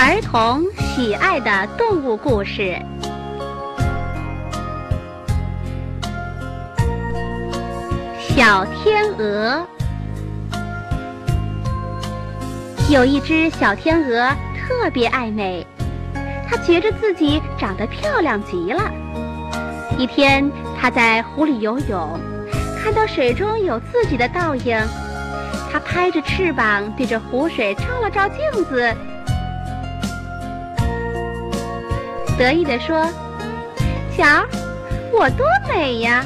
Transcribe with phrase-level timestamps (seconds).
[0.00, 2.78] 儿童喜爱的动物故事：
[8.28, 9.66] 小天鹅。
[12.88, 15.66] 有一只小天鹅特别爱美，
[16.48, 18.80] 它觉着自己长得漂亮极了。
[19.98, 20.48] 一天，
[20.80, 22.08] 它在湖里游泳，
[22.80, 24.78] 看到水中有自己的倒影，
[25.72, 28.94] 它拍着翅膀对着湖水照了照镜子。
[32.38, 33.04] 得意地说
[34.16, 34.46] ：“瞧，
[35.12, 36.24] 我多美呀！”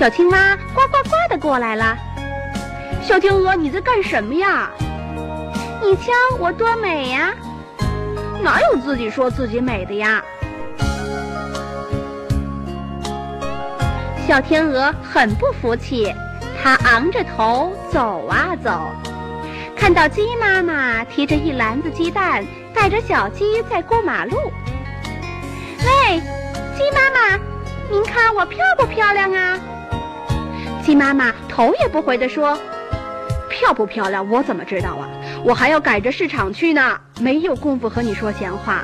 [0.00, 1.94] 小青蛙呱呱呱的过来了。
[3.02, 4.70] 小天鹅，你在干什么呀？
[5.82, 7.34] 你瞧我多美呀！
[8.42, 10.24] 哪有自己说自己美的呀？
[14.26, 16.14] 小天鹅很不服气，
[16.62, 18.88] 它昂着头走啊走，
[19.80, 22.44] 看到鸡妈妈提着一篮子鸡蛋。
[22.72, 24.36] 带着小鸡在过马路。
[25.84, 26.20] 喂，
[26.74, 27.36] 鸡妈妈，
[27.90, 29.60] 您看我漂不漂亮啊？
[30.82, 32.58] 鸡妈妈头也不回地说
[33.50, 35.06] ：“漂不漂亮，我怎么知道啊？
[35.44, 38.82] 我还要赶着市场去呢，没有功夫和你说闲话。”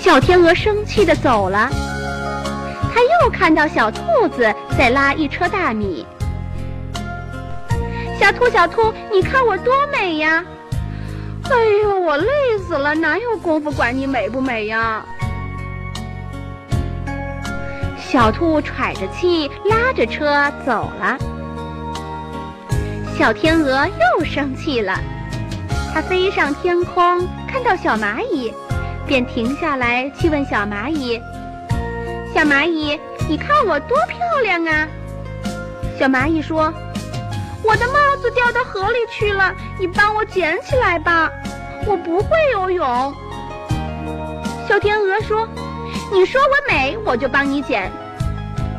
[0.00, 1.68] 小天鹅生气地走了。
[2.94, 6.06] 他又看到小兔子在拉一车大米。
[8.20, 10.44] 小兔，小兔，你看我多美呀！
[11.50, 12.28] 哎呦，我累
[12.64, 15.04] 死了，哪有功夫管你美不美呀？
[17.98, 20.32] 小兔喘着气拉着车
[20.64, 21.18] 走了。
[23.18, 24.96] 小天鹅又生气了，
[25.92, 28.54] 它飞上天空，看到小蚂蚁，
[29.04, 31.20] 便停下来去问小蚂蚁
[32.34, 34.88] ：“小蚂蚁，你看我多漂亮啊？”
[35.96, 36.74] 小蚂蚁说。
[37.66, 41.30] 我的帽子掉到河里去了，你帮我捡起来吧。
[41.86, 43.14] 我不会游泳。
[44.68, 45.48] 小天鹅说
[46.12, 47.88] ：“你说我美，我就帮你捡；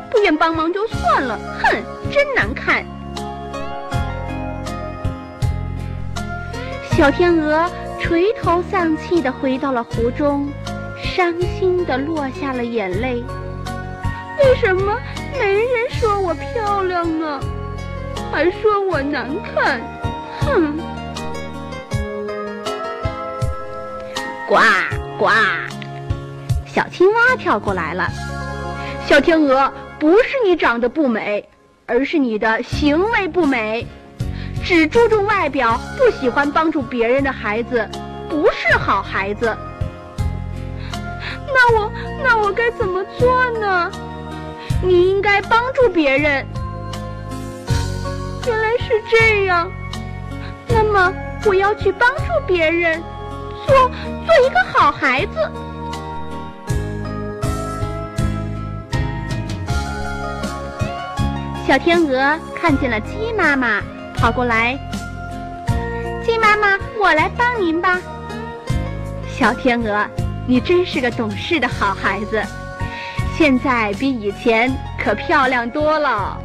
[0.08, 1.82] 不愿帮忙就算了。”哼，
[2.12, 2.84] 真难看。
[6.92, 7.68] 小天鹅
[8.00, 10.48] 垂头丧气地回到了湖中，
[11.02, 13.24] 伤心地落下了眼泪。
[14.38, 14.96] 为什么
[15.38, 17.40] 没人说我漂亮呢？
[18.32, 19.80] 还说我难看，
[20.40, 20.76] 哼！
[24.48, 24.56] 呱
[25.18, 25.30] 呱，
[26.66, 28.08] 小青蛙跳过来了。
[29.06, 31.48] 小天鹅，不是你长得不美，
[31.86, 33.86] 而是你的行为不美。
[34.64, 37.88] 只注重外表，不喜欢帮助别人的孩子，
[38.28, 39.56] 不是好孩子。
[41.46, 41.92] 那我
[42.22, 43.90] 那我该怎么做呢？
[44.82, 46.46] 你应该帮助别人。
[48.46, 49.70] 原来是这样，
[50.68, 51.12] 那么
[51.44, 53.02] 我要去帮助别人，
[53.66, 55.50] 做做一个好孩子。
[61.66, 63.82] 小天鹅看见了鸡妈妈，
[64.16, 64.78] 跑过来。
[66.24, 68.00] 鸡妈妈，我来帮您吧。
[69.28, 70.06] 小天鹅，
[70.46, 72.40] 你真是个懂事的好孩子，
[73.38, 76.40] 现在比以前可漂亮多了。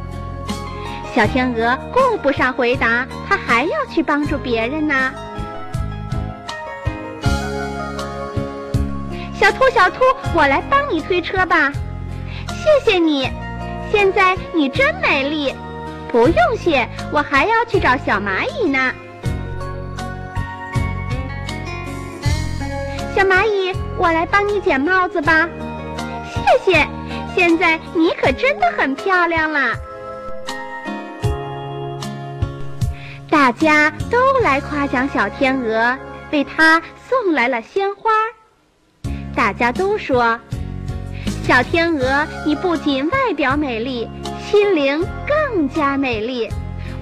[1.14, 5.10] 小天鹅顾不上回答，它还要去帮助别人呢。
[9.34, 10.04] 小兔，小兔，
[10.34, 11.72] 我来帮你推车吧。
[12.48, 13.28] 谢谢你，
[13.90, 15.54] 现在你真美丽。
[16.10, 18.92] 不用谢，我还要去找小蚂蚁呢。
[23.16, 25.48] 小蚂蚁，我来帮你捡帽子吧。
[26.42, 26.88] 谢谢，
[27.34, 29.74] 现在你可真的很漂亮了。
[33.30, 35.96] 大家都来夸奖小天鹅，
[36.30, 38.10] 为它送来了鲜花。
[39.34, 40.38] 大家都说
[41.46, 44.08] ：“小天鹅，你不仅外表美丽，
[44.44, 46.48] 心灵更加美丽，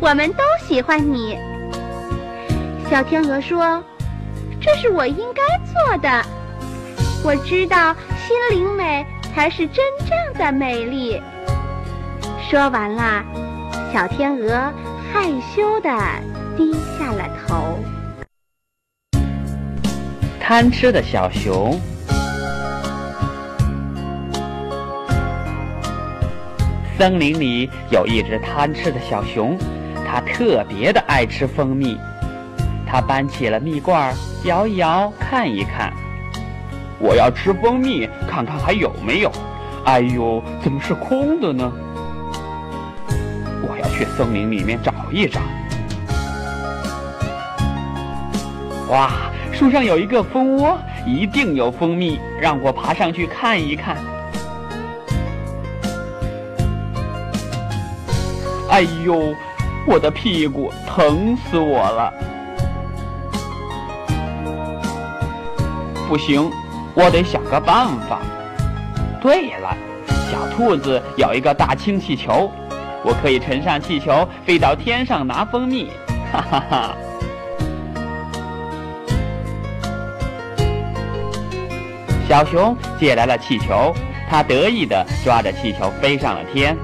[0.00, 1.36] 我们都喜欢你。”
[2.88, 3.82] 小天鹅说
[4.62, 6.24] ：“这是我应该做的。
[7.24, 7.94] 我知道
[8.26, 9.04] 心灵美
[9.34, 11.20] 才是真正的美丽。”
[12.50, 13.24] 说完了，
[13.92, 14.72] 小天鹅。
[15.12, 15.90] 害羞的
[16.56, 17.80] 低下了头。
[20.38, 21.80] 贪吃的小熊。
[26.96, 29.58] 森林里有一只贪吃的小熊，
[30.06, 31.98] 它特别的爱吃蜂蜜。
[32.86, 35.92] 它搬起了蜜罐，摇一摇，看一看。
[37.00, 39.32] 我要吃蜂蜜，看看还有没有。
[39.86, 41.72] 哎呦，怎么是空的呢？
[43.62, 45.40] 我要去森林里面找一找。
[48.90, 49.10] 哇，
[49.50, 53.96] 树上有一个蜂窝，一定有蜂蜜，让我爬上去看一看。
[58.68, 59.34] 哎呦，
[59.86, 62.12] 我的屁股疼死我了。
[66.06, 66.50] 不行。
[66.94, 68.18] 我得想个办法。
[69.20, 69.76] 对了，
[70.30, 72.50] 小兔子有一个大氢气球，
[73.04, 75.90] 我可以乘上气球飞到天上拿蜂蜜。
[76.32, 76.96] 哈哈哈！
[82.28, 83.92] 小熊借来了气球，
[84.28, 86.76] 它得意地抓着气球飞上了天。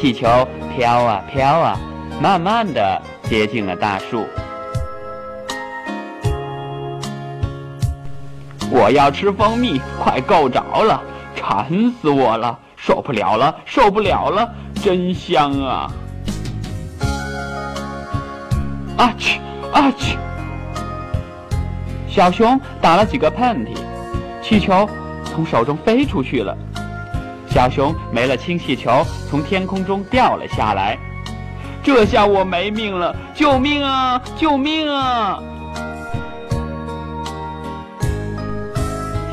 [0.00, 0.28] 气球
[0.76, 1.78] 飘啊飘啊，
[2.20, 4.24] 慢慢地接近了大树。
[8.78, 11.00] 我要吃蜂蜜，快够着了，
[11.34, 14.46] 馋死我了，受不了了，受不了了，
[14.82, 15.90] 真香啊！
[18.98, 19.40] 啊去
[19.72, 20.18] 啊去！
[22.06, 23.74] 小熊打了几个喷嚏。
[24.42, 24.86] 气球
[25.24, 26.54] 从手中飞出去了，
[27.48, 30.98] 小熊没了氢气球，从天空中掉了下来。
[31.82, 33.16] 这下我没命了！
[33.34, 34.20] 救命啊！
[34.36, 35.40] 救命啊！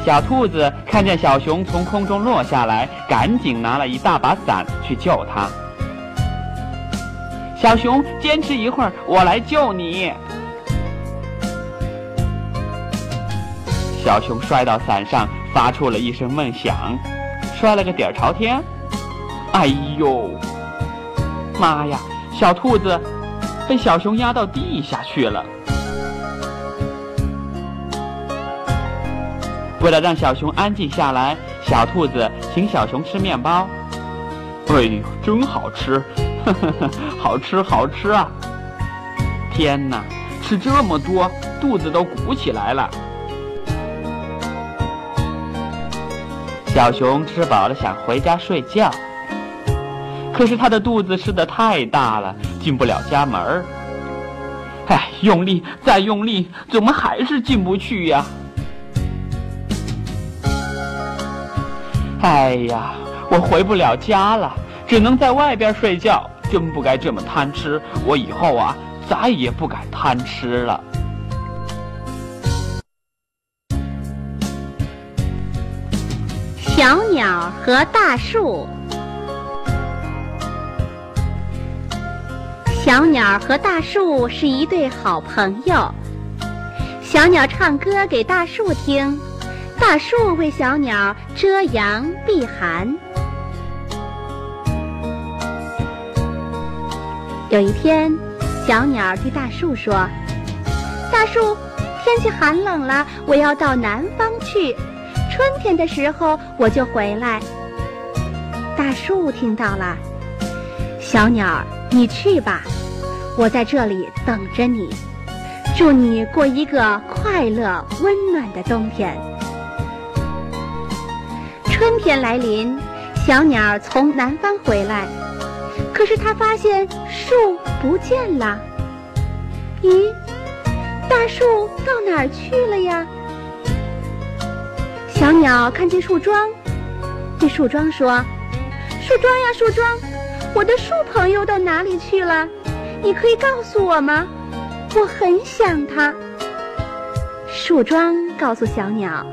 [0.06, 5.48] 小兔子看见小熊从空中落下来，赶紧拿了一大把伞去救它。
[7.56, 10.12] 小熊，坚持一会儿，我来救你。
[14.04, 16.76] 小熊摔到伞上，发出了一声闷响，
[17.56, 18.62] 摔了个底儿朝天。
[19.54, 19.68] 哎
[19.98, 20.30] 呦，
[21.58, 21.98] 妈呀！
[22.38, 23.00] 小兔子
[23.70, 25.46] 被小熊压到地下去了。
[29.84, 33.68] 为了让小熊安静下来，小兔子请小熊吃面包。
[34.70, 36.02] 哎呦，真好吃！
[36.46, 36.90] 呵呵呵，
[37.22, 38.32] 好吃好吃啊！
[39.54, 40.02] 天哪，
[40.42, 42.90] 吃这么多，肚子都鼓起来了。
[46.68, 48.90] 小熊吃饱了，想回家睡觉。
[50.34, 53.66] 可是他的肚子吃的太大了，进不了家门儿。
[54.88, 58.24] 哎，用力，再用力，怎么还是进不去呀？
[62.24, 62.94] 哎呀，
[63.30, 64.54] 我回不了家了，
[64.88, 66.30] 只能在外边睡觉。
[66.50, 68.74] 真不该这么贪吃，我以后啊，
[69.10, 70.82] 再也不敢贪吃了。
[76.58, 78.70] 小鸟和大树。
[82.86, 85.94] 小鸟和大树是一对好朋友。
[87.02, 89.20] 小鸟唱歌给大树听，
[89.86, 92.98] 大树为小鸟遮阳避寒。
[97.50, 98.10] 有一天，
[98.66, 100.08] 小鸟对大树说
[101.12, 101.56] ：“大树，
[102.02, 104.74] 天气寒冷了，我要到南方去。”
[105.30, 107.42] 春天的时候我就回来。
[108.78, 109.98] 大树听到了，
[111.02, 112.62] 小鸟，你去吧，
[113.38, 114.96] 我在这里等着你。
[115.76, 119.16] 祝你过一个快乐温暖的冬天。
[121.84, 122.80] 春天来临，
[123.28, 125.06] 小鸟从南方回来，
[125.94, 128.58] 可是它发现树不见了。
[129.82, 130.06] 咦，
[131.10, 131.44] 大树
[131.86, 133.06] 到哪儿去了呀？
[135.10, 136.50] 小鸟看见树桩，
[137.38, 138.24] 对树桩说
[139.06, 139.86] ：“树桩呀，树桩，
[140.54, 142.48] 我的树朋友到哪里去了？
[143.02, 144.26] 你可以告诉我吗？
[144.96, 146.14] 我很想他。”
[147.52, 149.26] 树桩告诉小鸟：“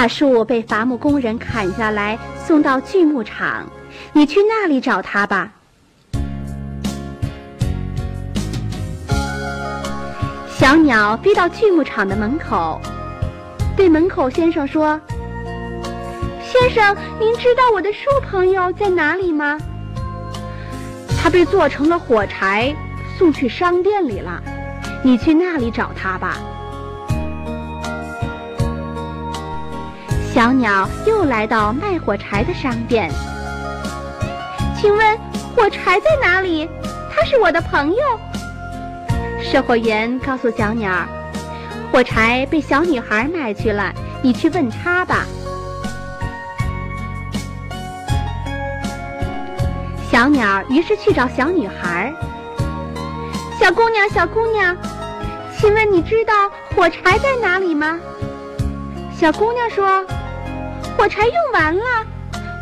[0.00, 3.70] 大树被伐木工人砍下来，送到锯木厂，
[4.14, 5.52] 你去那里找他吧。”
[10.48, 12.80] 小鸟飞到锯木厂的门口。
[13.76, 14.98] 对门口先生说
[16.40, 19.58] ：“先生，您知道我的树朋友在哪里吗？
[21.22, 22.74] 他被做成了火柴，
[23.18, 24.42] 送去商店里了。
[25.02, 26.38] 你去那里找他吧。”
[30.40, 33.10] 小鸟又来到卖火柴的商店，
[34.74, 35.18] 请问
[35.54, 36.66] 火柴在哪里？
[37.14, 37.98] 他是我的朋友。
[39.42, 40.90] 售货员告诉小鸟。
[41.92, 43.92] 火柴被小女孩买去了，
[44.22, 45.26] 你去问她吧。
[50.10, 52.14] 小鸟于是去找小女孩。
[53.60, 54.74] 小姑娘，小姑娘，
[55.54, 58.00] 请问你知道火柴在哪里吗？
[59.14, 60.02] 小姑娘说
[61.00, 61.82] ：“火柴用完了，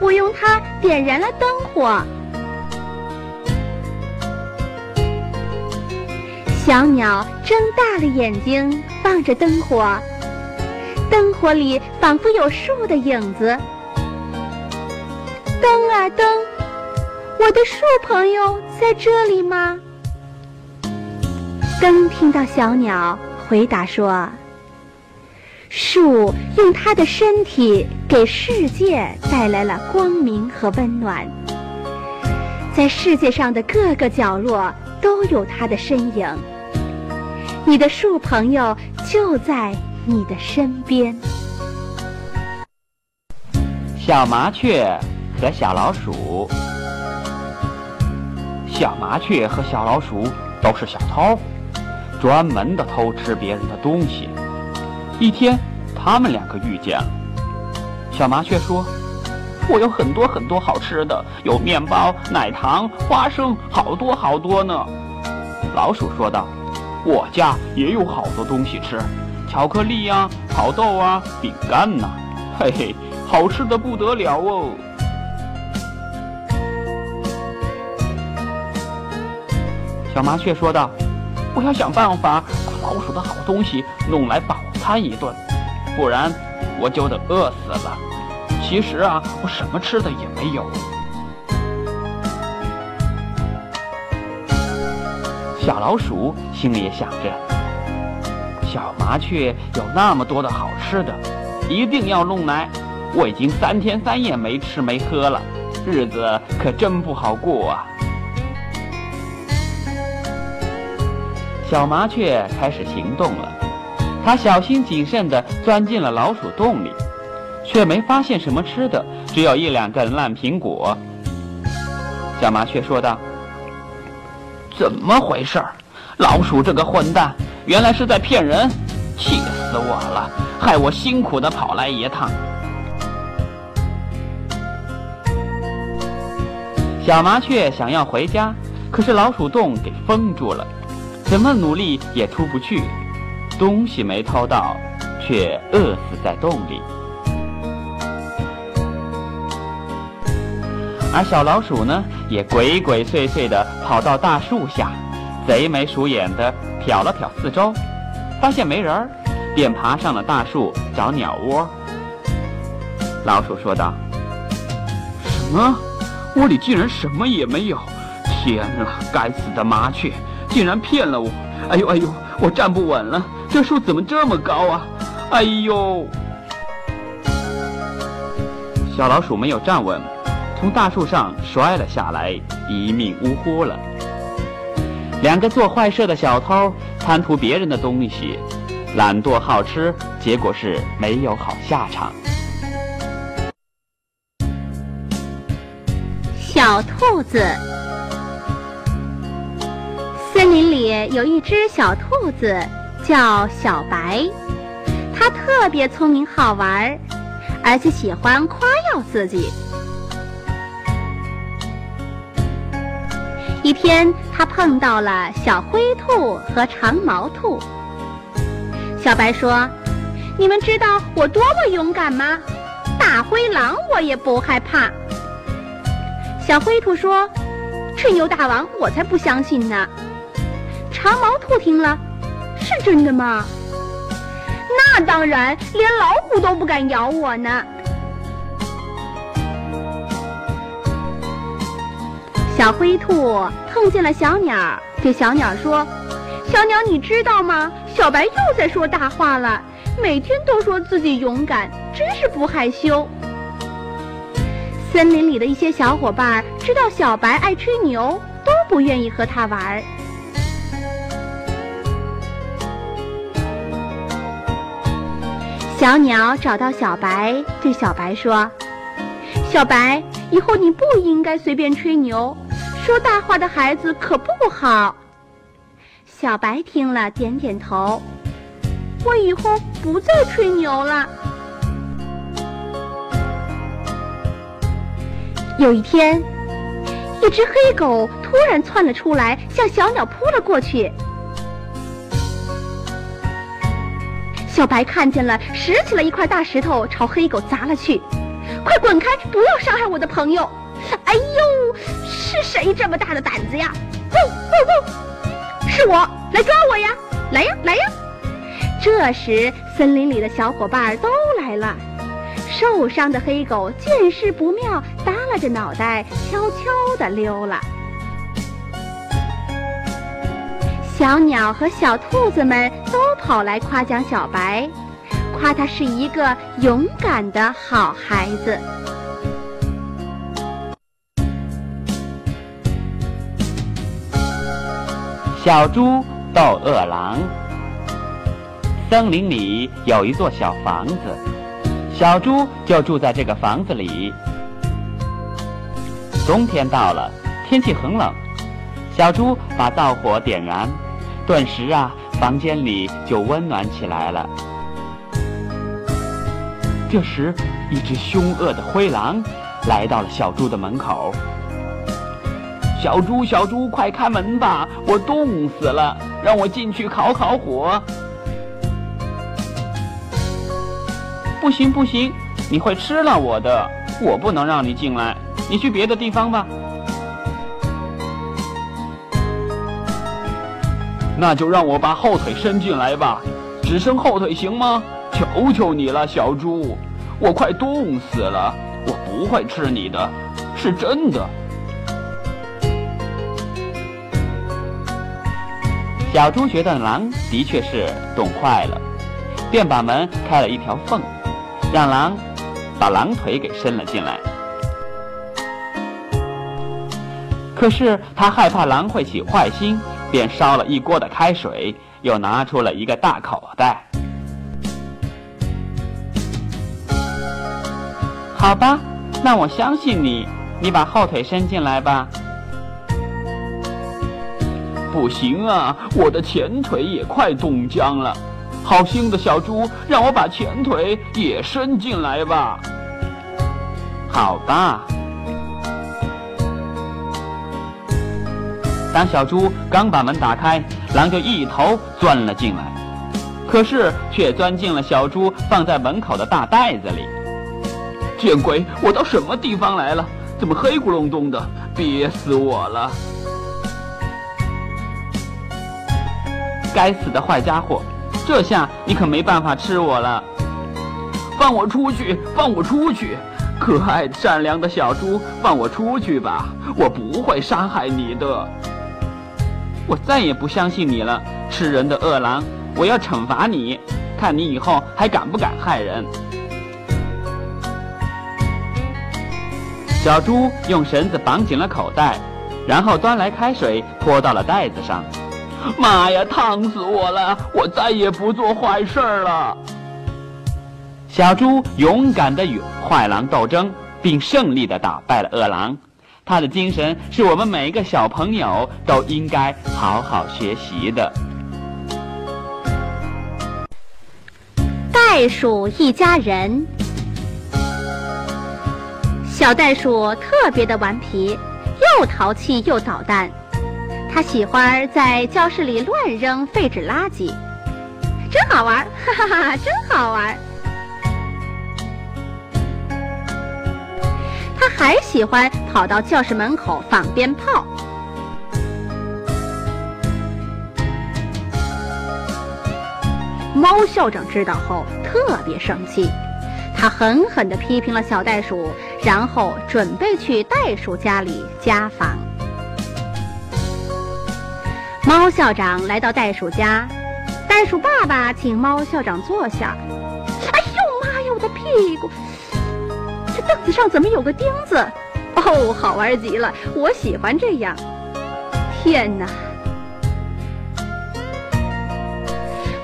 [0.00, 2.00] 我用它点燃了灯火。”
[6.64, 9.98] 小鸟睁大了眼睛望着灯火，
[11.10, 13.58] 灯火里仿佛有树的影子。
[15.60, 16.24] 灯啊灯，
[17.40, 19.76] 我的树朋友在这里吗？
[21.80, 23.18] 灯听到小鸟
[23.48, 24.28] 回答说
[25.68, 31.28] ：“树用它的身体给世界带来了光明和温暖，
[32.74, 36.26] 在世界上的各个角落都有它的身影。
[37.66, 38.76] 你的树朋友
[39.10, 39.74] 就在
[40.06, 41.14] 你的身边。”
[43.98, 44.98] 小麻雀
[45.38, 46.48] 和小老鼠，
[48.66, 50.26] 小麻雀和小老鼠
[50.62, 51.38] 都是小偷。
[52.20, 54.28] 专门的偷吃别人的东西。
[55.20, 55.58] 一天，
[55.96, 57.06] 他们两个遇见了。
[58.12, 58.84] 小麻雀说
[59.68, 64.86] ：“我有很多很多好吃的，有面包、奶糖、花生，好多好多呢。”
[65.74, 66.46] 老鼠说道
[67.04, 69.00] ：“我家也有好多东西吃，
[69.50, 72.08] 巧克力呀、烤豆啊、饼干呐，
[72.56, 72.94] 嘿嘿，
[73.26, 74.70] 好吃的不得了哦。”
[80.14, 80.88] 小麻雀说道。
[81.54, 82.44] 我要想办法把
[82.82, 85.34] 老鼠的好东西弄来饱餐一顿，
[85.96, 86.32] 不然
[86.80, 87.98] 我就得饿死了。
[88.62, 90.70] 其实啊，我什么吃的也没有。
[95.60, 97.32] 小老鼠心里也想着，
[98.66, 101.14] 小麻雀有那么多的好吃的，
[101.68, 102.68] 一定要弄来。
[103.14, 105.40] 我已经三天三夜没吃没喝了，
[105.86, 107.86] 日子可真不好过啊。
[111.70, 113.52] 小麻雀开始行动了，
[114.28, 116.92] 他小心谨慎地钻进了老鼠洞里，
[117.64, 120.94] 却没发现什么吃的，只有一两根烂苹果。
[122.38, 123.18] 小麻雀说道
[124.76, 125.64] ：“怎么回事？
[126.18, 128.68] 老鼠这个混蛋，原来是在骗人！
[129.16, 130.30] 气死我了，
[130.60, 132.30] 害我辛苦地跑来一趟。”
[137.02, 138.54] 小麻雀想要回家，
[138.90, 140.66] 可是老鼠洞给封住了。
[141.24, 142.82] 怎么努力也出不去，
[143.58, 144.76] 东西没偷到，
[145.20, 146.80] 却饿死在洞里。
[151.12, 154.92] 而小老鼠呢，也鬼鬼祟祟地跑到大树下，
[155.46, 156.52] 贼眉鼠眼地
[156.86, 157.72] 瞟了瞟四周，
[158.40, 159.08] 发现没人儿，
[159.56, 161.68] 便爬上了大树找鸟窝。
[163.24, 163.92] 老鼠说道
[165.24, 165.76] ：“什么？
[166.36, 167.78] 窝里竟然什么也没有！
[168.24, 170.12] 天啊，该死的麻雀！”
[170.48, 171.28] 竟然骗了我！
[171.68, 174.86] 哎呦哎呦，我站不稳了，这树怎么这么高啊？
[175.30, 176.06] 哎呦！
[178.96, 180.00] 小老鼠没有站稳，
[180.58, 182.32] 从大树上摔了下来，
[182.68, 183.78] 一命呜呼了。
[185.20, 188.38] 两个做坏事的小偷贪图别人的东西，
[188.94, 192.12] 懒惰好吃，结果是没有好下场。
[196.38, 197.67] 小兔子。
[200.58, 202.60] 森林里有一只小兔子，
[203.06, 204.26] 叫小白。
[205.14, 206.98] 它特别聪明好玩，
[207.62, 209.48] 而且喜欢夸耀自己。
[213.62, 217.60] 一天，它碰到了小灰兔和长毛兔。
[219.00, 219.70] 小白说
[220.36, 222.36] ：“你们知道我多么勇敢吗？
[222.98, 224.90] 大灰狼我也不害怕。”
[226.44, 227.30] 小灰兔说
[227.96, 229.86] ：“吹牛大王，我才不相信呢。”
[231.00, 231.96] 长毛兔听了，
[232.58, 233.44] 是真的吗？
[234.68, 237.62] 那当然，连老虎都不敢咬我呢。
[242.56, 244.56] 小灰兔碰见了小鸟，
[245.00, 245.86] 对小鸟说
[246.50, 247.70] ：“小鸟，你知道吗？
[247.94, 249.62] 小白又在说大话了，
[250.02, 253.08] 每天都说自己勇敢，真是不害羞。”
[254.92, 259.80] 森林里的一些小伙伴知道小白爱吹牛，都不愿意和他玩。
[265.78, 267.32] 小鸟找到小白，
[267.62, 268.50] 对小白说
[269.48, 272.36] ：“小白，以后你不应该随便吹牛，
[272.84, 274.96] 说大话的孩子可不好。”
[276.04, 278.02] 小白听了，点点头
[279.06, 281.08] ：“我以后不再吹牛了。”
[285.60, 286.20] 有一天，
[287.22, 290.90] 一只黑狗突然窜了出来，向小鸟扑了过去。
[294.58, 298.02] 小白看见了，拾起了一块大石头朝黑狗砸了去。
[298.64, 299.06] 快滚开！
[299.30, 300.50] 不要伤害我的朋友！
[301.04, 303.72] 哎呦，是谁这么大的胆子呀？
[304.10, 305.68] 吼吼吼！
[305.68, 305.94] 是我，
[306.32, 306.88] 来抓我呀！
[307.30, 307.82] 来呀，来呀！
[308.82, 311.08] 这时，森林里的小伙伴都
[311.40, 311.76] 来了。
[312.50, 317.60] 受伤的黑狗见势不妙，耷拉着脑袋，悄悄地溜了。
[320.98, 324.68] 小鸟和小兔子们都跑来夸奖小白，
[325.38, 328.58] 夸他是一个勇敢的好孩子。
[335.44, 337.16] 小猪斗饿狼。
[338.90, 340.96] 森林里有一座小房子，
[341.96, 344.12] 小猪就住在这个房子里。
[346.26, 347.08] 冬天到了，
[347.48, 348.12] 天气很冷，
[348.96, 350.68] 小猪把灶火点燃。
[351.28, 354.26] 顿时啊，房间里就温暖起来了。
[356.90, 357.34] 这时，
[357.70, 359.22] 一只凶恶的灰狼
[359.66, 361.12] 来到了小猪的门口。
[362.82, 364.66] 小猪，小猪，快开门吧！
[364.86, 365.94] 我冻死了，
[366.24, 367.78] 让我进去烤烤火。
[371.42, 372.10] 不行，不行，
[372.50, 373.68] 你会吃了我的，
[374.00, 375.14] 我不能让你进来。
[375.50, 376.46] 你去别的地方吧。
[381.20, 383.20] 那就让我把后腿伸进来吧，
[383.64, 384.80] 只伸后腿行吗？
[385.12, 386.78] 求求你了，小猪，
[387.18, 388.54] 我快冻死了，
[388.86, 390.08] 我不会吃你的，
[390.56, 391.28] 是真的。
[396.14, 398.80] 小猪觉得狼的确是冻坏了，
[399.50, 401.02] 便把门开了一条缝，
[401.72, 402.16] 让狼
[402.78, 404.20] 把狼腿给伸了进来。
[407.56, 409.76] 可是他害怕狼会起坏心。
[410.10, 413.84] 便烧了一锅的开水，又拿出了一个大口袋。
[418.36, 418.78] 好吧，
[419.22, 420.26] 那我相信你，
[420.60, 422.06] 你把后腿伸进来吧。
[424.92, 428.16] 不行啊，我的前腿也快冻僵了。
[428.64, 432.58] 好心的小猪，让我把前腿也伸进来吧。
[434.08, 434.82] 好吧。
[438.98, 440.60] 当小猪刚把门打开，
[440.92, 442.64] 狼就一头钻了进来，
[443.46, 447.06] 可是却钻进了小猪放在门口的大袋子里。
[448.18, 448.66] 见鬼！
[448.82, 450.04] 我到什么地方来了？
[450.36, 451.40] 怎么黑咕隆咚的？
[451.76, 452.90] 憋死我了！
[456.74, 457.80] 该死的坏家伙，
[458.26, 460.20] 这下你可没办法吃我了！
[461.38, 462.18] 放我出去！
[462.34, 463.16] 放我出去！
[463.60, 466.46] 可爱善良的小猪，放我出去吧！
[466.74, 468.48] 我不会伤害你的。
[469.88, 472.44] 我再也不相信你了，吃人的饿狼！
[472.76, 473.80] 我要惩罚你，
[474.20, 476.04] 看你以后还敢不敢害人。
[480.04, 482.18] 小猪用绳子绑紧了口袋，
[482.66, 485.02] 然后端来开水泼到了袋子上。
[485.78, 487.36] 妈呀，烫死我了！
[487.54, 489.56] 我再也不做坏事了。
[491.08, 493.72] 小猪勇敢地与坏狼斗争，
[494.02, 495.74] 并胜利地打败了饿狼。
[496.28, 501.10] 他的精神是我们每一个小朋友都应该好好学习的。
[504.92, 506.66] 袋鼠一家人，
[509.26, 511.34] 小袋鼠特别的顽皮，
[511.98, 513.30] 又淘气又捣蛋。
[514.12, 517.32] 他喜欢在教室里乱扔废纸垃圾，
[518.30, 520.36] 真好玩，哈哈哈，真好玩。
[524.58, 527.64] 他还喜欢跑到教室门口放鞭炮。
[533.54, 536.08] 猫校长知道后特别生气，
[536.76, 542.16] 他狠狠地批评了小袋鼠，然后准备去袋鼠家里家访。
[545.04, 546.86] 猫校长来到袋鼠家，
[547.48, 549.76] 袋鼠爸爸请猫校长坐下。
[550.52, 552.08] 哎呦妈呀，我的屁股！
[553.42, 554.76] 凳 子上怎么有个钉子？
[555.36, 557.76] 哦，好玩极了，我喜欢这样。
[558.82, 559.26] 天哪！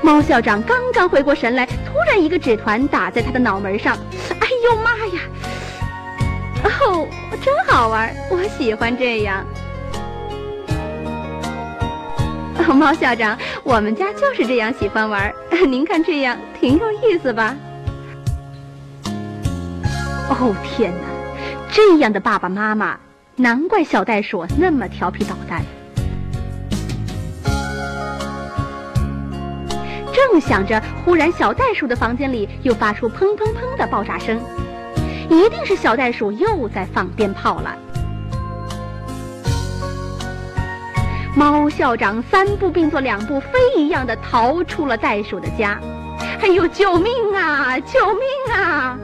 [0.03, 3.97] 猫校长刚刚回过神来，突然一个纸团打在他的脑门上。
[4.41, 5.23] 哎呦妈呀！
[6.65, 7.07] 哦，
[7.43, 9.45] 真好玩，我喜欢这样。
[12.75, 15.33] 猫校长，我们家就是这样喜欢玩。
[15.69, 17.57] 您看这样挺有意思吧？
[20.41, 21.07] 哦天哪，
[21.71, 22.99] 这样的爸爸妈妈，
[23.37, 25.63] 难怪小袋鼠那么调皮捣蛋。
[30.13, 34.41] 正想着，忽然小袋鼠的房间里又发出砰砰砰的爆炸声，
[35.31, 37.77] 一定是小袋鼠又在放鞭炮了。
[41.37, 45.81] 猫校长三步并作两步飞一样的逃出了袋鼠的家。
[46.41, 47.79] 哎呦，救命啊！
[47.81, 48.99] 救命啊！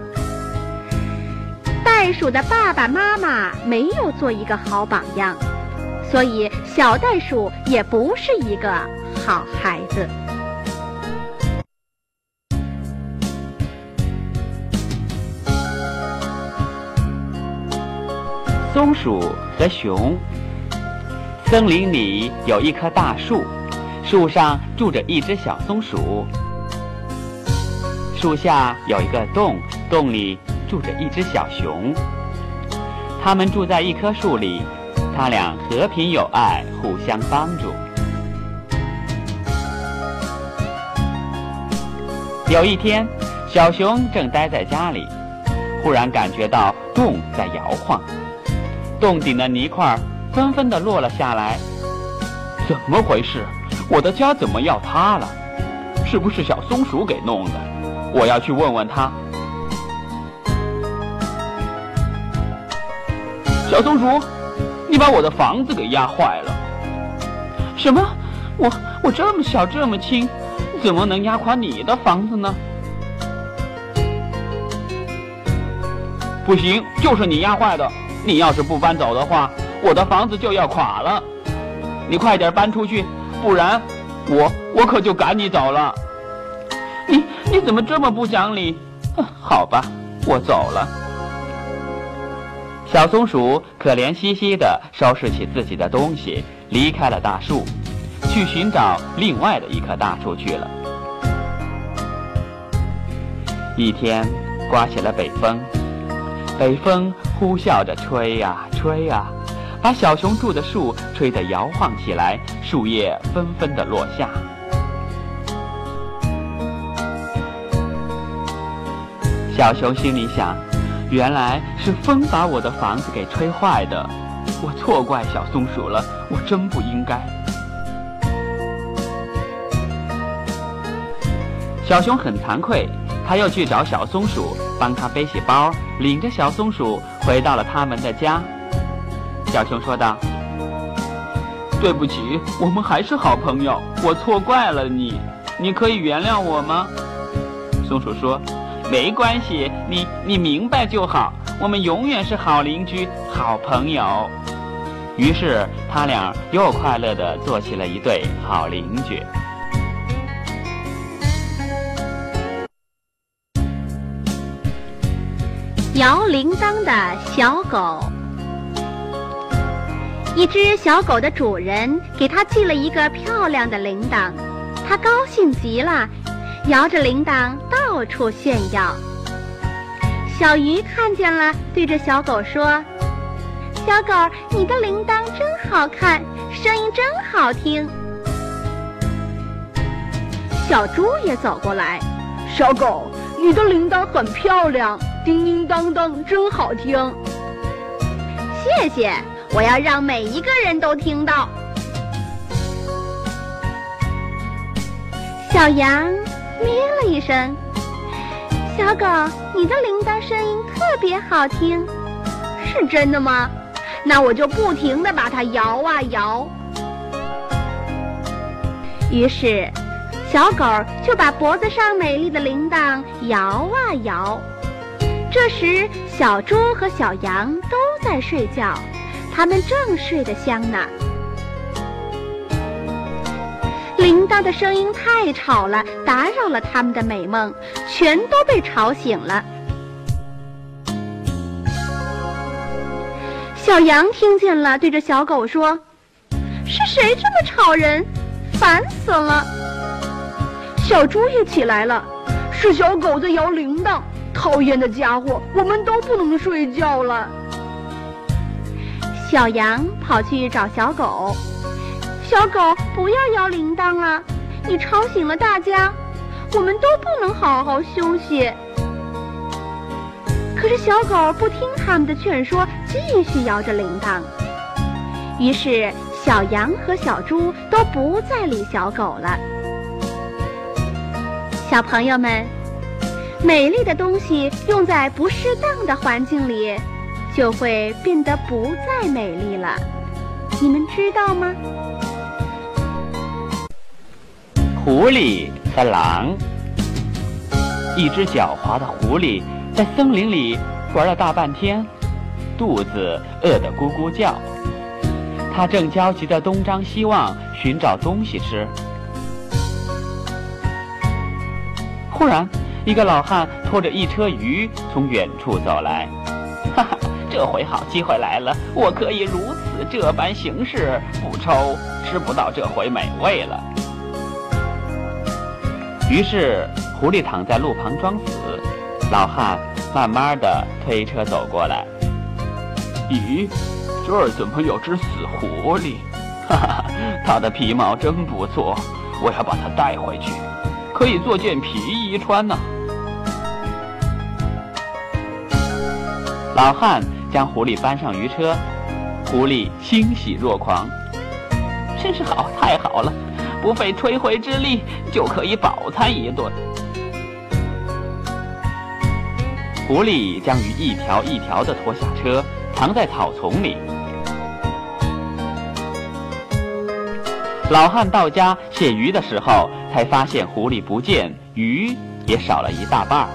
[1.84, 5.36] 袋鼠的爸爸妈妈没有做一个好榜样，
[6.10, 8.72] 所以小袋鼠也不是一个
[9.24, 10.08] 好孩子。
[18.72, 19.20] 松鼠
[19.58, 20.16] 和熊。
[21.46, 23.42] 森林里有一棵大树，
[24.04, 26.24] 树上住着一只小松鼠。
[28.16, 29.58] 树下有一个洞，
[29.90, 30.38] 洞里
[30.70, 31.92] 住着一只小熊。
[33.22, 34.62] 他们住在一棵树里，
[35.16, 37.72] 他俩和平友爱，互相帮助。
[42.48, 43.04] 有一天，
[43.48, 45.08] 小熊正待在家里，
[45.82, 48.00] 忽然感觉到洞在摇晃。
[49.00, 49.98] 洞顶的泥块
[50.32, 51.58] 纷纷地落了下来，
[52.68, 53.44] 怎么回事？
[53.88, 55.28] 我的家怎么要塌了？
[56.06, 57.52] 是不是小松鼠给弄的？
[58.14, 59.10] 我要去问问他。
[63.70, 64.20] 小松鼠，
[64.88, 66.52] 你把我的房子给压坏了。
[67.76, 68.04] 什么？
[68.56, 68.68] 我
[69.00, 70.28] 我这么小这么轻，
[70.82, 72.52] 怎么能压垮你的房子呢？
[76.44, 77.88] 不行，就是你压坏的。
[78.26, 79.48] 你要是不搬走的话，
[79.84, 81.22] 我的房子就要垮了。
[82.08, 83.04] 你快点搬出去，
[83.40, 83.80] 不然
[84.28, 85.94] 我我可就赶你走了。
[87.06, 88.76] 你你怎么这么不讲理？
[89.40, 89.84] 好吧，
[90.26, 90.88] 我走了。
[92.92, 97.64] 小松鼠可怜兮兮地收拾起自己的东西，离开了大树，
[98.28, 100.68] 去寻找另外的一棵大树去了。
[103.76, 104.26] 一天，
[104.68, 105.60] 刮起了北风，
[106.58, 107.12] 北风。
[107.38, 109.24] 呼啸着吹呀吹呀，
[109.80, 114.28] 把小熊住的树吹得摇晃起来，树叶纷纷的落下。
[119.56, 120.54] 小熊心里想：
[121.10, 124.08] 原来是风把我的房子给吹坏的，
[124.62, 127.20] 我错怪小松鼠了，我真不应该。
[131.84, 132.88] 小熊很惭愧。
[133.26, 135.70] 他又去找小松鼠，帮他背起包，
[136.00, 138.42] 领着小松鼠回到了他们的家。
[139.46, 140.16] 小熊说道
[141.80, 145.20] ：“对不起，我们还是好朋友，我错怪了你，
[145.60, 146.88] 你可以原谅我吗？”
[147.86, 148.40] 松鼠说
[148.90, 154.28] ：“没关系，你你明白就好，我们永远是好邻居、好朋友。”
[155.16, 159.22] 于是他俩又快乐地做起了一对好邻居。
[165.94, 168.00] 摇铃铛的小狗，
[170.34, 174.32] 一只小狗的主人给它系了一个漂亮的铃铛，
[174.88, 176.08] 它高兴极了，
[176.70, 178.94] 摇着铃铛到处炫耀。
[180.38, 182.80] 小鱼看见了，对着小狗说
[183.84, 184.14] ：“小狗，
[184.50, 187.88] 你的铃铛真好看，声音真好听。”
[190.68, 191.98] 小猪也走过来
[192.56, 197.12] ：“小狗，你的铃铛很漂亮。”叮叮当当，真好听！
[198.62, 199.12] 谢谢，
[199.52, 201.48] 我要让每一个人都听到。
[205.52, 206.08] 小羊
[206.62, 207.56] 咩了一声
[208.76, 209.06] ：“小狗，
[209.54, 211.86] 你的铃铛声音特别好听，
[212.64, 213.50] 是真的吗？
[214.04, 216.48] 那我就不停的把它摇啊摇。”
[219.10, 219.68] 于是，
[220.32, 220.64] 小狗
[221.04, 224.40] 就把脖子上美丽的铃铛摇啊摇。
[225.32, 228.74] 这时，小猪和小羊都在睡觉，
[229.34, 230.78] 它们正睡得香呢。
[234.10, 237.54] 铃铛的声音太吵了，打扰了他们的美梦，
[237.88, 239.44] 全都被吵醒了。
[243.54, 245.78] 小羊听见了，对着小狗说
[246.66, 248.04] ：“是谁这么吵人？
[248.54, 249.44] 烦死了！”
[250.82, 252.04] 小猪也起来了
[252.50, 254.00] ：“是小狗在摇铃铛。”
[254.34, 257.28] 讨厌的家伙，我们都不能睡觉了。
[259.30, 261.32] 小羊跑去找小狗，
[262.30, 262.60] 小狗
[262.94, 264.22] 不要摇铃铛了，
[264.68, 265.92] 你吵醒了大家，
[266.54, 268.48] 我们都不能好好休息。
[270.56, 274.20] 可是小狗不听他们的劝说，继续摇着铃铛。
[275.40, 275.92] 于是
[276.24, 279.36] 小羊和小猪都不再理小狗了。
[281.68, 282.46] 小朋友们。
[283.42, 286.76] 美丽的东西用在不适当的环境里，
[287.34, 289.74] 就会变得不再美丽了。
[290.60, 291.50] 你们知道吗？
[294.82, 296.34] 狐狸和狼。
[297.96, 299.42] 一只狡猾的狐狸
[299.74, 300.58] 在森林里
[300.94, 301.84] 玩了大半天，
[302.56, 304.34] 肚子饿得咕咕叫。
[305.54, 308.66] 它正焦急地东张西望寻找东西吃，
[312.10, 312.48] 忽然，
[312.86, 316.08] 一个老汉拖着一车鱼从远处走来。
[316.74, 316.96] 哈哈，
[317.30, 323.62] 这回好机会来了，我可以如此这般行事，不抽吃不到这回美味了。
[326.10, 326.68] 于是，
[326.98, 328.60] 狐狸躺在路旁装死，
[329.12, 329.56] 老汉
[329.94, 331.86] 慢慢的推车走过来。
[333.08, 333.48] 咦，
[334.04, 335.04] 这儿怎么有只死
[335.38, 335.94] 狐狸？
[336.50, 336.84] 哈哈，
[337.24, 338.76] 它的皮毛真不错，
[339.22, 340.32] 我要把它带回去，
[340.92, 342.58] 可以做件皮衣穿呢。
[346.56, 347.00] 老汉
[347.32, 348.56] 将狐狸搬上鱼车，
[349.26, 350.88] 狐狸欣喜若狂，
[352.02, 353.12] 真是好，太好了，
[353.62, 356.50] 不费吹灰之力就可以饱餐一顿。
[359.86, 362.44] 狐狸将鱼一条一条地拖下车，
[362.74, 363.76] 藏在草丛里。
[367.70, 371.96] 老汉到家卸鱼的时候，才发现狐狸不见，鱼
[372.26, 373.28] 也少了一大半。